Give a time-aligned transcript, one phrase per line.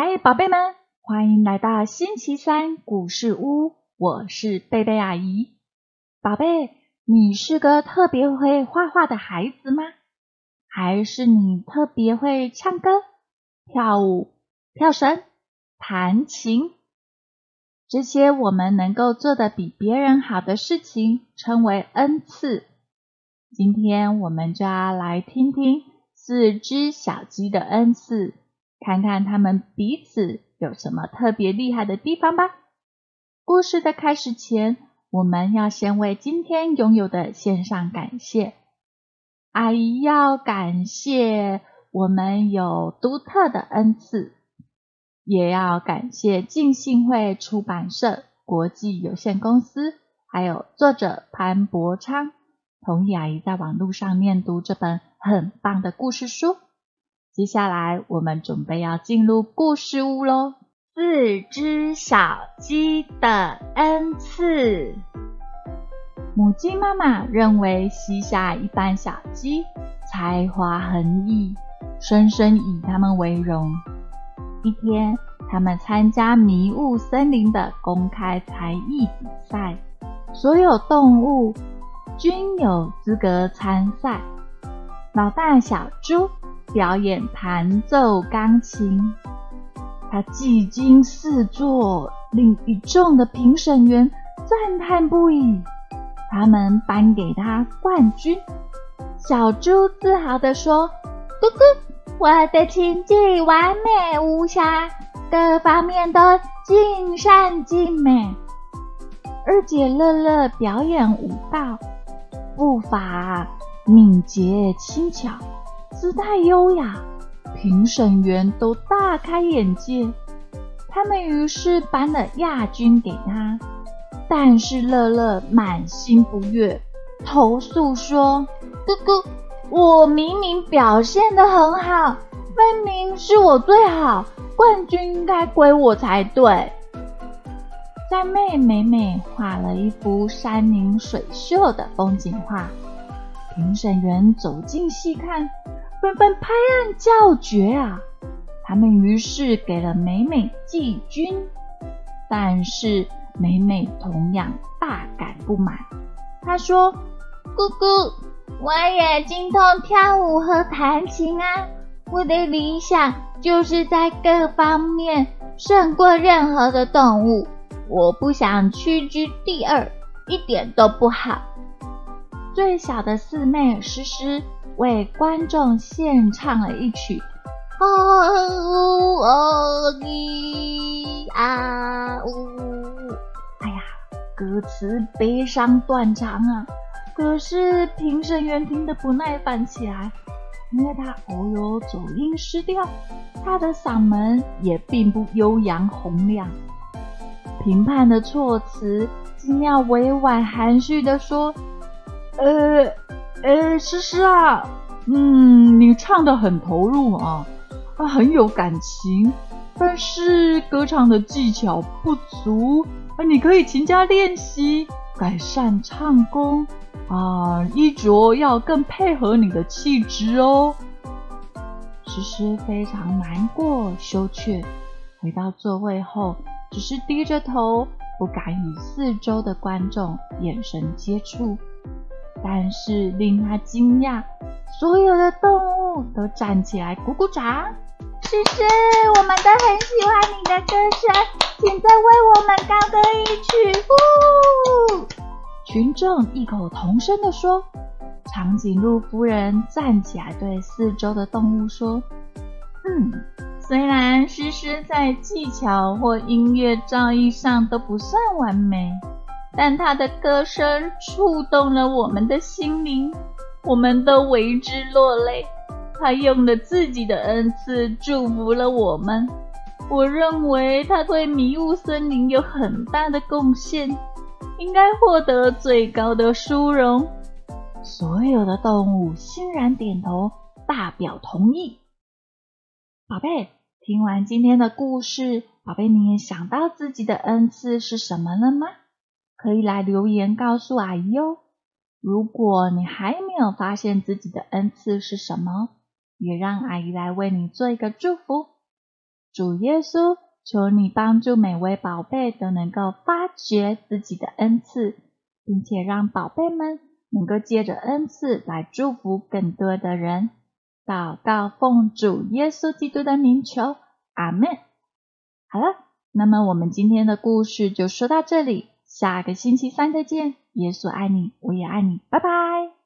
[0.00, 5.56] 嗨宝贝们，欢迎来到星期三故事屋，我是贝贝阿姨。
[6.22, 6.70] 宝贝，
[7.04, 9.82] 你是个特别会画画的孩子吗？
[10.68, 12.90] 还是你特别会唱歌、
[13.66, 14.34] 跳舞、
[14.72, 15.20] 跳绳、
[15.78, 16.70] 弹琴？
[17.88, 22.62] 这些我们能够做的比别人好的事情，称为恩赐。
[23.50, 25.82] 今天我们就要来听听
[26.14, 28.34] 四只小鸡的恩赐。
[28.80, 32.54] 看看他们彼此有什么特别厉害的地方吧。
[33.44, 34.76] 故事的开始前，
[35.10, 38.54] 我们要先为今天拥有的献上感谢。
[39.52, 44.32] 阿姨要感谢我们有独特的恩赐，
[45.24, 49.94] 也要感谢浸信会出版社国际有限公司，
[50.30, 52.32] 还有作者潘伯昌，
[52.82, 56.56] 同意阿姨在网络上念读这本很棒的故事书。
[57.38, 60.54] 接下来，我们准备要进入故事屋喽。
[60.92, 64.92] 四只小鸡的恩赐。
[66.34, 69.64] 母鸡妈妈认为膝下一般小鸡
[70.10, 71.54] 才华横溢，
[72.00, 73.70] 深深以它们为荣。
[74.64, 75.16] 一天，
[75.48, 79.78] 他们参加迷雾森林的公开才艺比赛，
[80.32, 81.54] 所有动物
[82.16, 84.20] 均有资格参赛。
[85.12, 86.28] 老大小猪。
[86.72, 89.14] 表演弹奏钢琴，
[90.10, 94.10] 他技惊四座，令一众的评审员
[94.46, 95.60] 赞叹不已。
[96.30, 98.38] 他们颁给他冠军。
[99.16, 100.88] 小猪自豪地说
[101.40, 104.88] ：“咕咕，我的琴技完美无瑕，
[105.30, 106.20] 各方面都
[106.66, 108.34] 尽善尽美。”
[109.46, 111.78] 二姐乐乐表演舞蹈，
[112.54, 113.46] 步伐
[113.86, 115.30] 敏捷轻巧。
[115.92, 116.96] 姿态优雅，
[117.56, 120.08] 评审员都大开眼界。
[120.88, 123.58] 他们于是颁了亚军给他，
[124.28, 126.80] 但是乐乐满心不悦，
[127.24, 128.46] 投诉说
[128.86, 129.24] ：“哥哥，
[129.70, 132.16] 我明明表现得很好，
[132.54, 134.24] 分明是我最好，
[134.56, 136.72] 冠军应该归我才对。”
[138.10, 142.66] 在妹美美画了一幅山明水秀的风景画，
[143.54, 145.48] 评审员走近细看。
[146.00, 148.00] 纷纷拍案叫绝啊！
[148.64, 151.46] 他们于是给了美美季军，
[152.28, 153.06] 但是
[153.38, 155.76] 美美同样大感不满。
[156.42, 156.92] 她说
[157.56, 157.84] ：“姑姑，
[158.60, 161.66] 我也精通跳舞和弹琴啊！
[162.10, 165.26] 我的理想就是在各方面
[165.56, 167.48] 胜过任何的动物。
[167.88, 169.90] 我不想屈居第二，
[170.26, 171.42] 一点都不好。”
[172.54, 174.42] 最小的四妹诗诗。
[174.78, 177.20] 为观众献唱了一曲，
[177.80, 177.86] 哦
[179.24, 182.30] 哦咦啊呜！
[183.58, 183.82] 哎呀，
[184.36, 186.64] 歌词悲伤断肠啊！
[187.16, 190.12] 可是评审员听得不耐烦起来，
[190.70, 192.88] 因为他偶有走音失调，
[193.44, 196.48] 他的嗓门也并不悠扬洪亮。
[197.64, 201.52] 评判的措辞尽量委婉含蓄的说，
[202.36, 202.88] 呃。
[203.42, 204.66] 哎，诗诗啊，
[205.06, 207.46] 嗯，你唱的很投入啊，
[207.96, 209.32] 啊，很有感情，
[209.78, 212.84] 但是歌唱的技巧不足
[213.16, 216.66] 啊，你可以勤加练习，改善唱功
[217.08, 220.74] 啊，衣着要更配合你的气质哦。
[222.04, 224.64] 诗诗非常难过、羞怯，
[225.20, 226.34] 回到座位后，
[226.72, 227.86] 只是低着头，
[228.18, 231.56] 不敢与四周的观众眼神接触。
[232.42, 234.22] 但是令他惊讶，
[234.80, 235.58] 所有的动
[235.94, 237.74] 物都站起来鼓鼓掌。
[238.22, 238.62] 诗诗，
[239.16, 241.14] 我们都很喜欢你的歌声，
[241.58, 242.04] 请再为
[242.34, 243.82] 我们高歌一曲。
[243.86, 245.06] 呼！
[245.64, 247.64] 群众异口同声地说。
[248.30, 252.02] 长颈鹿夫人站起来对四周的动物说
[252.84, 253.24] ：“嗯，
[253.58, 258.92] 虽然诗诗在技巧或音乐造诣上都不算完美。”
[259.56, 263.12] 但他的歌声触动了我们的心灵，
[263.64, 265.46] 我们都为之落泪。
[266.00, 269.28] 他用了自己的恩赐祝福了我们。
[269.90, 273.88] 我认为他对迷雾森林有很大的贡献，
[274.58, 277.08] 应该获得最高的殊荣。
[277.82, 280.30] 所有的动物欣然点头，
[280.66, 281.78] 大表同意。
[283.08, 283.48] 宝贝，
[283.80, 288.66] 听完今天的故事，宝贝，你也想到自己的恩赐是什么了吗？
[289.38, 291.38] 可以来留言告诉阿姨哦。
[292.00, 295.70] 如果你还没有发现自己的恩赐是什么，
[296.18, 298.48] 也让阿姨来为你做一个祝福。
[299.32, 304.96] 主耶稣，求你帮助每位宝贝都能够发掘自己的恩赐，
[305.44, 306.80] 并且让宝贝们
[307.10, 310.30] 能够借着恩赐来祝福更多的人。
[310.84, 313.76] 祷告奉主耶稣基督的名求，
[314.14, 314.48] 阿门。
[315.48, 315.66] 好了，
[316.12, 318.68] 那么我们今天的故事就说到这里，
[318.98, 320.34] 下个星期三再见。
[320.54, 322.77] 耶稣爱你，我也爱你，拜拜。